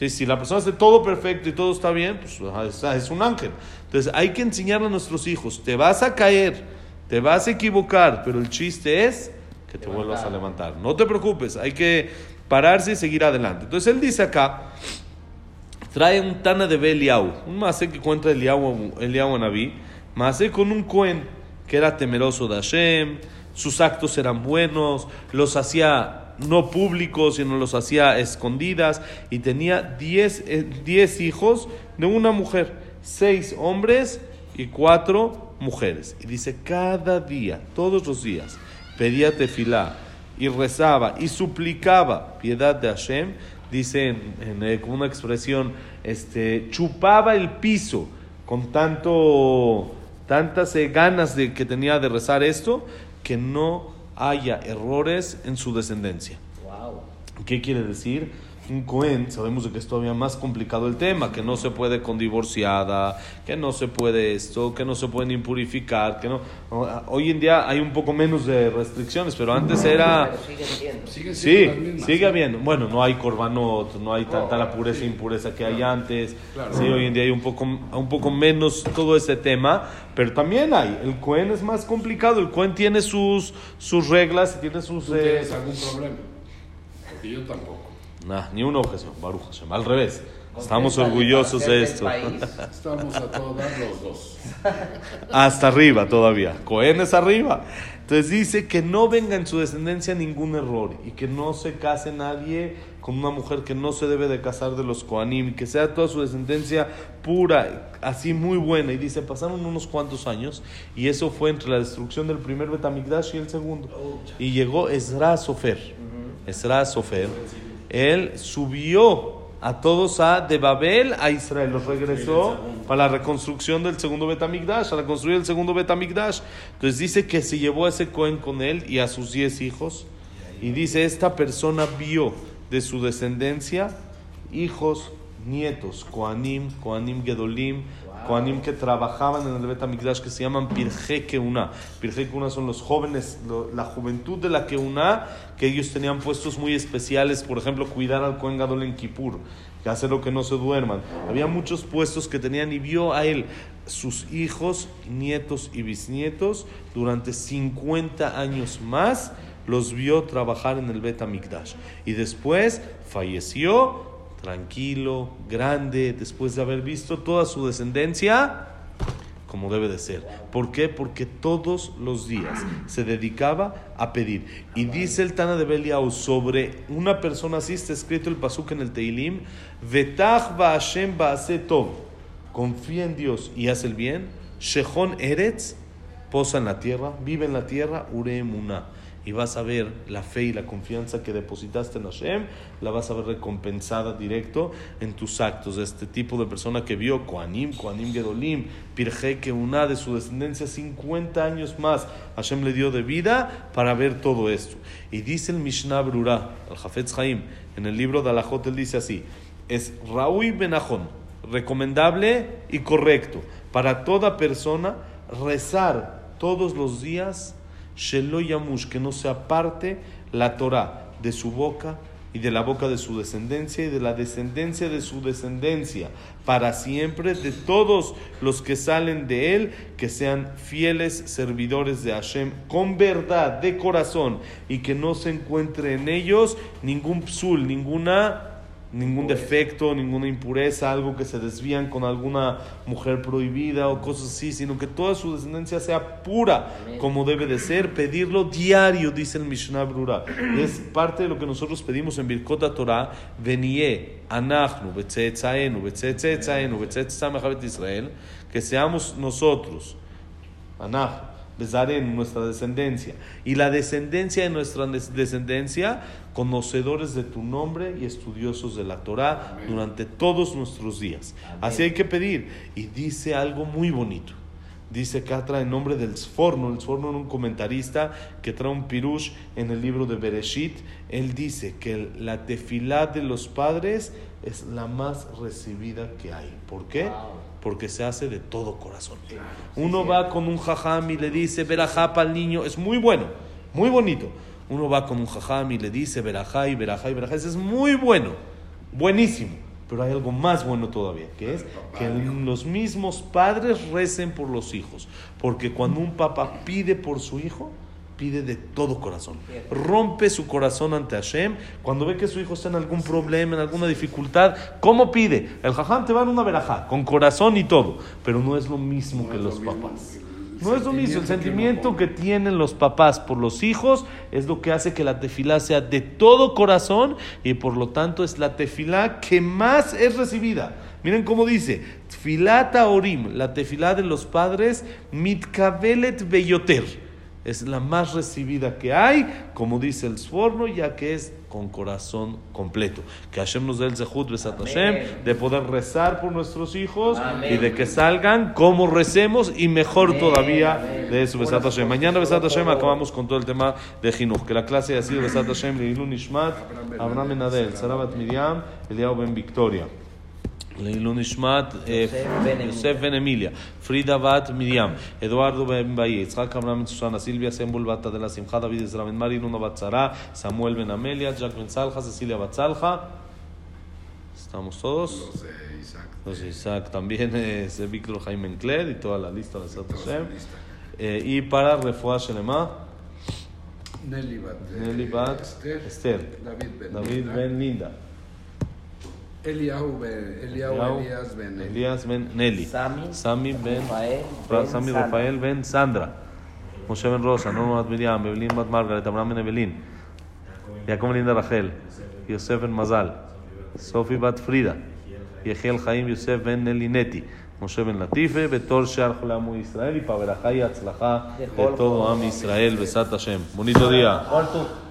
¿Sí? 0.00 0.08
Si 0.08 0.24
la 0.24 0.38
persona 0.38 0.60
hace 0.60 0.72
todo 0.72 1.02
perfecto 1.02 1.50
y 1.50 1.52
todo 1.52 1.72
está 1.72 1.90
bien, 1.90 2.18
pues 2.18 2.40
es, 2.66 2.82
es 2.82 3.10
un 3.10 3.20
ángel. 3.20 3.50
Entonces 3.84 4.10
hay 4.14 4.30
que 4.30 4.40
enseñarle 4.40 4.86
a 4.86 4.90
nuestros 4.90 5.26
hijos, 5.26 5.62
te 5.62 5.76
vas 5.76 6.02
a 6.02 6.14
caer, 6.14 6.64
te 7.06 7.20
vas 7.20 7.46
a 7.46 7.50
equivocar, 7.50 8.22
pero 8.24 8.38
el 8.38 8.48
chiste 8.48 9.04
es 9.04 9.30
que 9.70 9.76
te 9.76 9.88
vuelvas 9.88 10.24
a 10.24 10.30
levantar. 10.30 10.78
No 10.78 10.96
te 10.96 11.04
preocupes, 11.04 11.58
hay 11.58 11.72
que 11.72 12.08
pararse 12.48 12.92
y 12.92 12.96
seguir 12.96 13.24
adelante. 13.24 13.64
Entonces 13.64 13.92
él 13.92 14.00
dice 14.00 14.22
acá, 14.22 14.70
trae 15.92 16.18
un 16.18 16.42
Tana 16.42 16.66
de 16.66 16.78
Beliau, 16.78 17.34
un 17.46 17.58
Masé 17.58 17.90
que 17.90 18.00
cuenta 18.00 18.30
Eliau, 18.30 18.94
Eliau 19.00 19.36
Anabí, 19.36 19.74
Masé 20.14 20.50
con 20.50 20.72
un 20.72 20.82
Cohen 20.82 21.28
que 21.66 21.76
era 21.76 21.98
temeroso 21.98 22.48
de 22.48 22.54
Hashem, 22.54 23.18
sus 23.52 23.82
actos 23.82 24.16
eran 24.16 24.42
buenos, 24.42 25.08
los 25.32 25.58
hacía 25.58 26.29
no 26.46 26.70
públicos, 26.70 27.36
sino 27.36 27.56
los 27.56 27.74
hacía 27.74 28.18
escondidas, 28.18 29.02
y 29.30 29.40
tenía 29.40 29.82
10 29.82 30.44
eh, 30.46 31.16
hijos 31.20 31.68
de 31.98 32.06
una 32.06 32.32
mujer, 32.32 32.72
seis 33.02 33.54
hombres 33.58 34.20
y 34.56 34.66
cuatro 34.66 35.54
mujeres. 35.60 36.16
Y 36.20 36.26
dice, 36.26 36.56
cada 36.64 37.20
día, 37.20 37.60
todos 37.74 38.06
los 38.06 38.22
días, 38.22 38.58
pedía 38.98 39.36
tefilá 39.36 39.96
y 40.38 40.48
rezaba 40.48 41.14
y 41.18 41.28
suplicaba 41.28 42.38
piedad 42.38 42.74
de 42.74 42.88
Hashem, 42.88 43.34
dice 43.70 44.08
en, 44.08 44.62
eh, 44.62 44.80
una 44.86 45.06
expresión, 45.06 45.72
este, 46.02 46.68
chupaba 46.70 47.36
el 47.36 47.50
piso 47.50 48.08
con 48.46 48.72
tanto, 48.72 49.94
tantas 50.26 50.74
eh, 50.76 50.88
ganas 50.88 51.36
de, 51.36 51.52
que 51.52 51.64
tenía 51.64 51.98
de 51.98 52.08
rezar 52.08 52.42
esto, 52.42 52.84
que 53.22 53.36
no 53.36 53.99
haya 54.20 54.60
errores 54.60 55.38
en 55.44 55.56
su 55.56 55.74
descendencia. 55.74 56.38
¿Qué 57.46 57.62
quiere 57.62 57.82
decir? 57.82 58.30
Un 58.70 58.82
Cohen, 58.84 59.30
sabemos 59.30 59.64
de 59.64 59.70
que 59.70 59.78
es 59.78 59.86
todavía 59.86 60.14
más 60.14 60.36
complicado 60.36 60.86
el 60.86 60.96
tema, 60.96 61.32
que 61.32 61.42
no 61.42 61.56
se 61.56 61.70
puede 61.70 62.00
con 62.00 62.18
divorciada, 62.18 63.20
que 63.44 63.56
no 63.56 63.72
se 63.72 63.88
puede 63.88 64.34
esto, 64.34 64.74
que 64.74 64.84
no 64.84 64.94
se 64.94 65.08
pueden 65.08 65.30
impurificar, 65.32 66.20
que 66.20 66.28
no... 66.28 66.40
Hoy 67.08 67.30
en 67.30 67.40
día 67.40 67.68
hay 67.68 67.80
un 67.80 67.92
poco 67.92 68.12
menos 68.12 68.46
de 68.46 68.70
restricciones, 68.70 69.34
pero 69.34 69.52
antes 69.52 69.84
era... 69.84 70.32
Sigue 71.04 71.34
sí, 71.34 71.98
sigue 71.98 72.26
habiendo. 72.26 72.58
Bueno, 72.58 72.88
no 72.88 73.02
hay 73.02 73.14
corbanot, 73.14 73.96
no 73.96 74.14
hay 74.14 74.24
tanta 74.26 74.56
la 74.56 74.70
pureza 74.70 75.02
e 75.02 75.06
impureza 75.06 75.54
que 75.54 75.64
hay 75.64 75.82
antes. 75.82 76.36
Sí, 76.72 76.84
hoy 76.84 77.06
en 77.06 77.14
día 77.14 77.24
hay 77.24 77.30
un 77.30 77.40
poco, 77.40 77.64
un 77.64 78.08
poco 78.08 78.30
menos 78.30 78.84
todo 78.94 79.16
ese 79.16 79.36
tema, 79.36 79.90
pero 80.14 80.32
también 80.32 80.72
hay. 80.72 81.00
El 81.02 81.18
Cohen 81.18 81.50
es 81.50 81.62
más 81.62 81.84
complicado, 81.84 82.40
el 82.40 82.50
Cohen 82.50 82.74
tiene 82.74 83.02
sus, 83.02 83.52
sus 83.78 84.08
reglas, 84.08 84.60
tiene 84.60 84.80
sus... 84.80 85.06
¿Tú 85.06 85.14
tienes 85.14 85.50
eh, 85.50 85.54
algún 85.54 85.74
problema? 85.74 86.16
Porque 87.10 87.30
yo 87.30 87.40
tampoco. 87.40 87.79
Nah, 88.26 88.48
ni 88.52 88.62
una 88.62 88.80
objeción, 88.80 89.12
Baruch 89.20 89.42
Hashem. 89.44 89.72
Al 89.72 89.84
revés. 89.84 90.22
Estamos 90.58 90.98
orgullosos 90.98 91.64
de 91.64 91.82
esto. 91.84 92.10
Estamos 92.70 93.14
a 93.14 93.30
todos 93.30 93.56
los 93.56 94.02
dos. 94.02 94.38
Hasta 95.32 95.68
arriba 95.68 96.08
todavía. 96.08 96.56
Cohen 96.64 97.00
es 97.00 97.14
arriba. 97.14 97.64
Entonces 98.00 98.30
dice 98.30 98.66
que 98.66 98.82
no 98.82 99.08
venga 99.08 99.36
en 99.36 99.46
su 99.46 99.60
descendencia 99.60 100.14
ningún 100.16 100.56
error 100.56 100.96
y 101.06 101.12
que 101.12 101.28
no 101.28 101.54
se 101.54 101.74
case 101.74 102.10
nadie 102.10 102.76
con 103.00 103.16
una 103.16 103.30
mujer 103.30 103.60
que 103.60 103.76
no 103.76 103.92
se 103.92 104.08
debe 104.08 104.26
de 104.26 104.40
casar 104.40 104.72
de 104.72 104.82
los 104.82 105.04
Koanim, 105.04 105.54
que 105.54 105.66
sea 105.66 105.94
toda 105.94 106.08
su 106.08 106.20
descendencia 106.20 106.88
pura, 107.22 107.92
así 108.02 108.34
muy 108.34 108.58
buena. 108.58 108.92
Y 108.92 108.96
dice, 108.96 109.22
pasaron 109.22 109.64
unos 109.64 109.86
cuantos 109.86 110.26
años 110.26 110.64
y 110.96 111.06
eso 111.06 111.30
fue 111.30 111.50
entre 111.50 111.70
la 111.70 111.78
destrucción 111.78 112.26
del 112.26 112.38
primer 112.38 112.68
Betamigdash 112.68 113.36
y 113.36 113.38
el 113.38 113.48
segundo. 113.48 113.88
Y 114.40 114.50
llegó 114.50 114.88
Ezra 114.88 115.36
Sofer. 115.36 115.94
Ezra 116.46 116.84
Sofer 116.84 117.28
él 117.90 118.32
subió 118.36 119.40
a 119.60 119.80
todos 119.82 120.20
a 120.20 120.40
de 120.40 120.56
Babel 120.56 121.14
a 121.18 121.30
Israel, 121.30 121.70
los 121.70 121.84
regresó 121.84 122.58
para 122.88 123.08
la 123.08 123.08
reconstrucción 123.08 123.82
del 123.82 123.98
segundo 124.00 124.26
Betamigdash, 124.26 124.92
a 124.92 124.96
la 124.96 125.04
construir 125.04 125.36
el 125.36 125.44
segundo 125.44 125.74
Betamigdash. 125.74 126.40
Entonces 126.74 126.98
dice 126.98 127.26
que 127.26 127.42
se 127.42 127.58
llevó 127.58 127.84
a 127.84 127.90
ese 127.90 128.08
Cohen 128.08 128.38
con 128.38 128.62
él 128.62 128.84
y 128.88 129.00
a 129.00 129.08
sus 129.08 129.32
diez 129.32 129.60
hijos. 129.60 130.06
Y 130.62 130.70
dice, 130.70 131.04
esta 131.04 131.36
persona 131.36 131.86
vio 131.98 132.32
de 132.70 132.80
su 132.80 133.02
descendencia 133.02 133.90
hijos, 134.52 135.12
nietos, 135.46 136.04
Koanim, 136.10 136.70
Koanim 136.82 137.24
Gedolim, 137.24 137.82
Koanim 138.26 138.60
que 138.60 138.72
trabajaban 138.72 139.46
en 139.48 139.56
el 139.56 139.66
Betamigdash 139.66 140.20
que 140.20 140.30
se 140.30 140.42
llaman 140.42 140.68
Pirje 140.68 141.26
Keuna. 141.26 141.70
Pirje 142.00 142.28
Keuna 142.28 142.50
son 142.50 142.66
los 142.66 142.82
jóvenes, 142.82 143.40
la 143.74 143.84
juventud 143.84 144.38
de 144.38 144.48
la 144.48 144.66
Keuna, 144.66 145.26
que 145.56 145.66
ellos 145.66 145.90
tenían 145.90 146.18
puestos 146.18 146.58
muy 146.58 146.74
especiales, 146.74 147.42
por 147.42 147.58
ejemplo, 147.58 147.86
cuidar 147.86 148.22
al 148.22 148.38
Kohen 148.38 148.58
Gadol 148.58 148.82
en 148.82 148.96
Kippur, 148.96 149.38
que 149.82 149.88
hace 149.88 150.08
lo 150.08 150.20
que 150.20 150.30
no 150.30 150.42
se 150.42 150.56
duerman. 150.56 151.00
Había 151.28 151.46
muchos 151.46 151.82
puestos 151.84 152.28
que 152.28 152.38
tenían 152.38 152.72
y 152.72 152.78
vio 152.78 153.12
a 153.12 153.24
él 153.24 153.46
sus 153.86 154.30
hijos, 154.32 154.88
nietos 155.08 155.70
y 155.72 155.82
bisnietos 155.82 156.66
durante 156.94 157.32
50 157.32 158.38
años 158.38 158.80
más 158.80 159.32
los 159.66 159.92
vio 159.92 160.24
trabajar 160.24 160.78
en 160.78 160.90
el 160.90 161.00
Betamigdash. 161.00 161.74
Y 162.04 162.12
después 162.12 162.82
falleció 163.08 164.09
tranquilo, 164.42 165.30
grande, 165.48 166.12
después 166.12 166.54
de 166.54 166.62
haber 166.62 166.82
visto 166.82 167.18
toda 167.18 167.44
su 167.44 167.66
descendencia 167.66 168.66
como 169.46 169.68
debe 169.68 169.88
de 169.88 169.98
ser. 169.98 170.24
¿Por 170.52 170.70
qué? 170.70 170.88
Porque 170.88 171.26
todos 171.26 171.92
los 171.98 172.28
días 172.28 172.60
se 172.86 173.02
dedicaba 173.02 173.74
a 173.98 174.12
pedir. 174.12 174.46
Y 174.76 174.84
dice 174.84 175.22
el 175.22 175.34
Tana 175.34 175.56
de 175.56 175.64
Beliau 175.64 176.12
sobre 176.12 176.84
una 176.88 177.20
persona 177.20 177.56
así, 177.56 177.74
está 177.74 177.92
escrito 177.92 178.30
el 178.30 178.36
pasuk 178.36 178.70
en 178.70 178.80
el 178.80 178.92
Teilim, 178.92 179.40
Vetach 179.90 180.56
Hashem 180.56 181.16
tov, 181.66 181.88
confía 182.52 183.04
en 183.04 183.16
Dios 183.16 183.50
y 183.56 183.68
hace 183.68 183.88
el 183.88 183.94
bien, 183.94 184.28
Shechon 184.60 185.16
Eretz, 185.18 185.74
posa 186.30 186.58
en 186.58 186.66
la 186.66 186.78
tierra, 186.78 187.12
vive 187.24 187.46
en 187.46 187.52
la 187.52 187.66
tierra, 187.66 188.06
Uremuna 188.12 188.84
y 189.24 189.32
vas 189.32 189.56
a 189.56 189.62
ver 189.62 189.92
la 190.08 190.22
fe 190.22 190.44
y 190.44 190.52
la 190.52 190.66
confianza 190.66 191.22
que 191.22 191.32
depositaste 191.32 191.98
en 191.98 192.04
Hashem, 192.04 192.46
la 192.80 192.90
vas 192.90 193.10
a 193.10 193.14
ver 193.14 193.26
recompensada 193.26 194.14
directo 194.14 194.72
en 195.00 195.12
tus 195.12 195.40
actos. 195.40 195.78
Este 195.78 196.06
tipo 196.06 196.38
de 196.38 196.46
persona 196.46 196.84
que 196.84 196.96
vio 196.96 197.26
Koanim, 197.26 197.74
Koanim 197.74 198.12
Gedolim, 198.12 198.66
Pirje, 198.94 199.38
que 199.38 199.52
una 199.52 199.86
de 199.86 199.96
su 199.96 200.14
descendencia 200.14 200.66
50 200.66 201.44
años 201.44 201.78
más, 201.78 202.08
Hashem 202.36 202.64
le 202.64 202.72
dio 202.72 202.90
de 202.90 203.02
vida 203.02 203.70
para 203.74 203.94
ver 203.94 204.20
todo 204.20 204.50
esto. 204.50 204.76
Y 205.10 205.20
dice 205.20 205.52
el 205.52 205.58
Mishnah 205.58 206.00
Brura, 206.02 206.50
el 206.70 206.76
Jafetz 206.76 207.18
Haim, 207.18 207.42
en 207.76 207.86
el 207.86 207.96
libro 207.96 208.22
de 208.22 208.30
Alajot, 208.30 208.66
él 208.66 208.76
dice 208.76 208.96
así: 208.96 209.24
es 209.68 209.92
Raúl 210.12 210.52
Benajón, 210.52 211.08
recomendable 211.50 212.46
y 212.70 212.80
correcto 212.80 213.40
para 213.72 214.04
toda 214.04 214.36
persona 214.36 214.96
rezar 215.44 216.34
todos 216.38 216.74
los 216.74 217.02
días 217.02 217.54
Shelo 218.00 218.40
Yamush, 218.40 218.86
que 218.86 218.98
no 218.98 219.12
se 219.12 219.28
aparte 219.28 219.98
la 220.32 220.56
Torah 220.56 221.12
de 221.22 221.32
su 221.32 221.52
boca 221.52 221.98
y 222.32 222.38
de 222.38 222.50
la 222.50 222.62
boca 222.62 222.88
de 222.88 222.96
su 222.96 223.18
descendencia 223.18 223.84
y 223.84 223.90
de 223.90 224.00
la 224.00 224.14
descendencia 224.14 224.88
de 224.88 225.02
su 225.02 225.20
descendencia, 225.20 226.08
para 226.46 226.72
siempre, 226.72 227.34
de 227.34 227.52
todos 227.52 228.14
los 228.40 228.62
que 228.62 228.76
salen 228.76 229.26
de 229.26 229.54
él, 229.54 229.72
que 229.98 230.08
sean 230.08 230.50
fieles 230.56 231.24
servidores 231.26 232.02
de 232.02 232.12
Hashem, 232.12 232.52
con 232.68 232.96
verdad, 232.96 233.60
de 233.60 233.76
corazón, 233.76 234.38
y 234.68 234.78
que 234.78 234.94
no 234.94 235.14
se 235.14 235.30
encuentre 235.30 235.92
en 235.92 236.08
ellos 236.08 236.56
ningún 236.82 237.28
psul, 237.28 237.66
ninguna 237.66 238.49
ningún 238.92 239.28
defecto, 239.28 239.94
ninguna 239.94 240.26
impureza, 240.26 240.90
algo 240.90 241.14
que 241.14 241.24
se 241.24 241.38
desvían 241.38 241.90
con 241.90 242.02
alguna 242.02 242.58
mujer 242.86 243.22
prohibida 243.22 243.88
o 243.88 244.00
cosas 244.00 244.28
así, 244.28 244.52
sino 244.52 244.78
que 244.78 244.86
toda 244.86 245.14
su 245.14 245.34
descendencia 245.34 245.78
sea 245.78 246.22
pura 246.22 246.74
como 246.98 247.24
debe 247.24 247.46
de 247.46 247.58
ser, 247.58 247.94
pedirlo 247.94 248.44
diario, 248.44 249.12
dice 249.12 249.38
el 249.38 249.44
Mishnah 249.44 249.84
Brura. 249.84 250.24
Es 250.58 250.80
parte 250.92 251.22
de 251.22 251.28
lo 251.28 251.38
que 251.38 251.46
nosotros 251.46 251.82
pedimos 251.82 252.18
en 252.18 252.26
Birkota 252.26 252.74
Torah, 252.74 253.12
venie, 253.42 254.20
anachnu, 254.28 254.92
betzetzaenu, 254.92 255.80
betzetzaenu, 255.82 256.78
Israel, 257.62 258.10
que 258.52 258.60
seamos 258.60 259.14
nosotros, 259.16 259.96
anachnu, 261.66 261.96
en 261.96 262.16
nuestra 262.16 262.46
descendencia, 262.46 263.14
y 263.44 263.54
la 263.54 263.70
descendencia 263.70 264.42
de 264.42 264.50
nuestra 264.50 264.86
descendencia, 264.86 266.02
conocedores 266.32 267.14
de 267.14 267.24
tu 267.24 267.42
nombre 267.42 267.96
y 268.00 268.04
estudiosos 268.04 268.76
de 268.76 268.84
la 268.84 268.98
Torah 268.98 269.58
durante 269.68 270.04
todos 270.04 270.54
nuestros 270.54 271.00
días. 271.00 271.34
Así 271.60 271.82
hay 271.82 271.92
que 271.92 272.04
pedir. 272.04 272.48
Y 272.74 272.86
dice 272.86 273.34
algo 273.34 273.64
muy 273.64 273.90
bonito. 273.90 274.32
Dice 274.90 275.20
trae 275.20 275.62
el 275.62 275.70
nombre 275.70 275.96
del 275.96 276.16
Sforno. 276.16 276.72
El 276.72 276.80
Sforno 276.80 277.10
era 277.10 277.18
un 277.18 277.28
comentarista 277.28 278.12
que 278.42 278.52
trae 278.52 278.72
un 278.72 278.88
pirush 278.88 279.30
en 279.54 279.70
el 279.70 279.80
libro 279.80 280.04
de 280.04 280.16
Bereshit. 280.16 280.78
Él 281.08 281.34
dice 281.34 281.76
que 281.78 282.10
la 282.18 282.44
tefilá 282.44 283.06
de 283.06 283.22
los 283.22 283.46
padres 283.46 284.12
es 284.42 284.66
la 284.66 284.86
más 284.86 285.28
recibida 285.38 286.10
que 286.20 286.32
hay. 286.32 286.52
¿Por 286.66 286.88
qué? 286.88 287.08
Porque 287.60 287.88
se 287.88 288.04
hace 288.04 288.28
de 288.28 288.38
todo 288.38 288.78
corazón. 288.78 289.18
Uno 289.76 290.06
va 290.06 290.28
con 290.28 290.48
un 290.48 290.58
jajam 290.58 291.10
y 291.10 291.16
le 291.16 291.30
dice 291.30 291.64
verajá 291.64 292.12
para 292.12 292.28
el 292.28 292.34
niño, 292.34 292.64
es 292.64 292.78
muy 292.78 292.98
bueno, 292.98 293.24
muy 293.74 293.90
bonito. 293.90 294.30
Uno 294.68 294.88
va 294.88 295.06
con 295.06 295.18
un 295.18 295.26
jajam 295.26 295.72
y 295.72 295.78
le 295.78 295.90
dice 295.90 296.20
verajá 296.20 296.68
y 296.68 296.74
verajá 296.74 297.10
y 297.10 297.14
verajá, 297.14 297.34
es 297.34 297.56
muy 297.56 297.96
bueno, 297.96 298.30
buenísimo. 298.92 299.56
Pero 299.88 300.04
hay 300.04 300.12
algo 300.12 300.30
más 300.30 300.64
bueno 300.64 300.88
todavía, 300.88 301.26
que 301.36 301.52
es 301.52 301.66
que 301.98 302.08
los 302.08 302.64
mismos 302.64 303.22
padres 303.22 303.90
recen 303.90 304.30
por 304.30 304.48
los 304.48 304.72
hijos. 304.72 305.08
Porque 305.40 305.72
cuando 305.72 305.98
un 305.98 306.12
papá 306.12 306.60
pide 306.64 306.94
por 306.94 307.18
su 307.18 307.40
hijo, 307.40 307.72
pide 308.20 308.42
de 308.42 308.54
todo 308.54 309.00
corazón. 309.00 309.38
Rompe 309.70 310.28
su 310.28 310.46
corazón 310.46 310.92
ante 310.92 311.16
Hashem. 311.16 311.56
Cuando 311.82 312.04
ve 312.04 312.18
que 312.18 312.28
su 312.28 312.38
hijo 312.38 312.52
está 312.52 312.68
en 312.68 312.74
algún 312.74 313.02
problema, 313.02 313.54
en 313.56 313.62
alguna 313.62 313.86
dificultad, 313.86 314.56
¿cómo 314.80 315.10
pide? 315.10 315.48
El 315.62 315.72
jajam 315.72 316.04
te 316.04 316.12
va 316.12 316.20
a 316.20 316.24
dar 316.26 316.32
una 316.32 316.42
verajá, 316.42 316.86
con 316.86 317.02
corazón 317.02 317.56
y 317.56 317.64
todo. 317.64 317.96
Pero 318.22 318.40
no 318.40 318.58
es 318.58 318.68
lo 318.68 318.76
mismo 318.76 319.30
que 319.30 319.38
los 319.38 319.58
papás. 319.60 320.18
No 320.60 320.76
es 320.76 320.84
lo 320.84 320.92
mismo, 320.92 321.22
el 321.22 321.26
sentimiento 321.26 321.96
que 321.96 322.06
tienen 322.06 322.58
los 322.58 322.74
papás 322.74 323.18
por 323.18 323.38
los 323.38 323.62
hijos 323.62 324.04
es 324.30 324.44
lo 324.46 324.60
que 324.60 324.72
hace 324.72 324.92
que 324.92 325.02
la 325.02 325.18
tefilá 325.18 325.58
sea 325.58 325.80
de 325.80 326.02
todo 326.02 326.54
corazón 326.54 327.16
y 327.42 327.54
por 327.54 327.78
lo 327.78 327.88
tanto 327.88 328.22
es 328.22 328.38
la 328.38 328.56
tefilá 328.56 329.20
que 329.20 329.40
más 329.40 329.94
es 329.94 330.18
recibida. 330.18 330.76
Miren 331.02 331.24
cómo 331.24 331.46
dice, 331.46 331.82
tefilata 332.10 332.86
orim, 332.88 333.38
la 333.38 333.54
tefilá 333.54 333.94
de 333.94 334.02
los 334.02 334.26
padres, 334.26 334.84
mitkabelet 335.10 336.28
beyoter. 336.28 337.09
Es 337.44 337.62
la 337.62 337.80
más 337.80 338.12
recibida 338.12 338.76
que 338.78 338.92
hay, 338.92 339.48
como 339.54 339.78
dice 339.78 340.06
el 340.06 340.18
Sforno, 340.18 340.66
ya 340.66 340.94
que 340.94 341.14
es 341.14 341.32
con 341.48 341.68
corazón 341.68 342.36
completo. 342.52 343.02
Que 343.30 343.40
Hashem 343.40 343.66
nos 343.66 343.78
dé 343.78 343.86
el 343.86 343.96
Zehut 343.96 344.30
Besat 344.30 344.58
Hashem, 344.58 345.24
de 345.24 345.34
poder 345.34 345.64
rezar 345.64 346.20
por 346.20 346.32
nuestros 346.32 346.76
hijos 346.76 347.18
y 347.50 347.56
de 347.56 347.72
que 347.72 347.86
salgan 347.86 348.52
como 348.52 348.86
recemos 348.86 349.52
y 349.56 349.68
mejor 349.68 350.18
todavía 350.18 350.76
de 350.76 351.22
eso 351.22 351.38
Besat 351.38 351.62
Hashem. 351.62 351.88
Mañana 351.88 352.18
Besat 352.18 352.42
Hashem 352.42 352.68
acabamos 352.68 353.10
con 353.10 353.26
todo 353.26 353.38
el 353.38 353.46
tema 353.46 353.74
de 354.02 354.12
Jinuch, 354.12 354.44
que 354.44 354.52
la 354.52 354.66
clase 354.66 354.98
ha 354.98 355.02
sido 355.02 355.22
Besat 355.22 355.46
Hashem, 355.46 355.78
Leilun 355.78 356.10
Nishmat, 356.10 356.54
Abraham 356.98 357.28
Menadel, 357.28 357.74
Sarabat 357.74 358.14
Miriam, 358.16 358.62
Eliyahu 358.90 359.16
Ben 359.16 359.34
Victoria. 359.34 359.86
לעילוי 360.79 361.15
נשמת 361.15 361.65
אה, 361.87 362.05
יוסף 362.65 362.95
בן 363.01 363.13
אמיליה, 363.13 363.49
פרידה 363.87 364.17
בת 364.17 364.49
מרים, 364.49 364.89
אדוארדו 365.25 365.65
בן 365.65 365.95
באי, 365.95 366.09
יצחק 366.09 366.55
אברהם 366.55 366.79
בן 366.79 366.85
סוסנה, 366.85 367.19
סילביה 367.19 367.51
סמבול 367.51 367.83
בת 367.85 368.03
תדלה, 368.03 368.29
שמחה 368.29 368.59
דוד 368.59 368.81
עזרא 368.83 369.03
בן 369.03 369.15
מרי, 369.15 369.39
נונה 369.39 369.57
בת 369.59 369.77
שרה, 369.77 370.13
סמואל 370.33 370.73
בן 370.73 370.91
אמליה, 370.91 371.31
ג'ק 371.31 371.53
בן 371.57 371.67
סלחה, 371.67 372.01
ססיליה 372.01 372.37
בת 372.37 372.53
סלחה. 372.53 372.97
¿Estamos 374.37 374.81
todos? 374.81 375.11
Los 375.11 375.41
de 375.43 375.49
Isaac. 375.81 376.07
Los 376.25 376.39
de 376.39 376.47
Isaac 376.49 376.89
también 376.91 377.35
es 377.35 377.77
de 377.77 377.87
Víctor 377.87 378.19
Jaime 378.25 378.47
Encler 378.47 378.89
y 378.89 378.95
toda 378.95 379.17
la 379.17 379.31
lista 379.31 379.59
de 379.59 379.67
Sat 379.67 379.89
Hashem. 379.91 380.25
Eh, 380.97 381.21
y 381.23 381.41
para 381.41 381.75
Refuah 381.77 382.17
Shelema, 382.17 382.69
Nelly 384.09 384.37
Bat. 384.37 384.57
eh, 384.71 384.79
Nelly 384.79 385.05
Bat, 385.07 385.41
Esther. 385.41 385.81
Esther, 385.87 386.19
David 386.43 386.71
Ben. 386.79 386.93
David 386.93 387.25
Ben 387.35 387.59
Linda, 387.59 387.91
Eliyahu 389.44 389.98
Ben. 390.00 390.38
Eliyahu 390.42 390.74
Eliyahu, 390.74 391.00
Elías 391.00 391.36
Ben. 391.38 391.60
Elías 391.60 392.06
Ben 392.08 392.28
Nelly, 392.34 392.64
Sami, 392.66 393.12
Sami 393.12 393.52
Ben 393.52 393.80
Rafael, 393.82 394.22
Ra- 394.50 394.58
Ben 394.58 394.66
Sami 394.66 394.86
Sandra. 394.86 395.02
Rafael 395.02 395.38
Ben 395.38 395.64
Sandra, 395.64 396.12
Moshe 396.88 397.08
Ben 397.10 397.22
Rosa, 397.22 397.52
Norma 397.52 397.76
Bat 397.82 397.90
Miriam, 397.90 398.26
Evelyn 398.26 398.54
Bat 398.54 398.68
Margaret, 398.70 399.06
Abraham 399.06 399.28
Ben 399.30 399.38
Evelyn, 399.38 399.74
Jacob 400.86 401.12
Linda 401.12 401.34
Rachel, 401.34 401.70
Yosef 402.28 402.60
Ben 402.60 402.70
Mazal, 402.72 403.14
Sofi 403.78 404.16
Bat 404.16 404.38
Frida, 404.40 404.76
Yehiel 405.44 405.78
Chaim 405.82 406.06
Yosef 406.08 406.42
Ben 406.44 406.62
Nelinetti, 406.64 407.24
Moshe 407.60 407.82
Ben 407.84 407.98
Latife, 407.98 408.46
Betor 408.48 408.86
Shear 408.86 409.14
Jolamu 409.20 409.54
Israel 409.56 409.96
y 409.96 410.00
para 410.00 410.18
Berajá 410.18 410.52
y 410.52 410.60
Atzlajá 410.60 411.36
de 411.38 411.46
todo 411.46 412.08
Am 412.08 412.22
Israel, 412.24 412.76
Besat 412.76 413.10
Hashem. 413.10 413.40
Bonito 413.54 413.88
día. 413.90 414.22
Corto. 414.28 414.89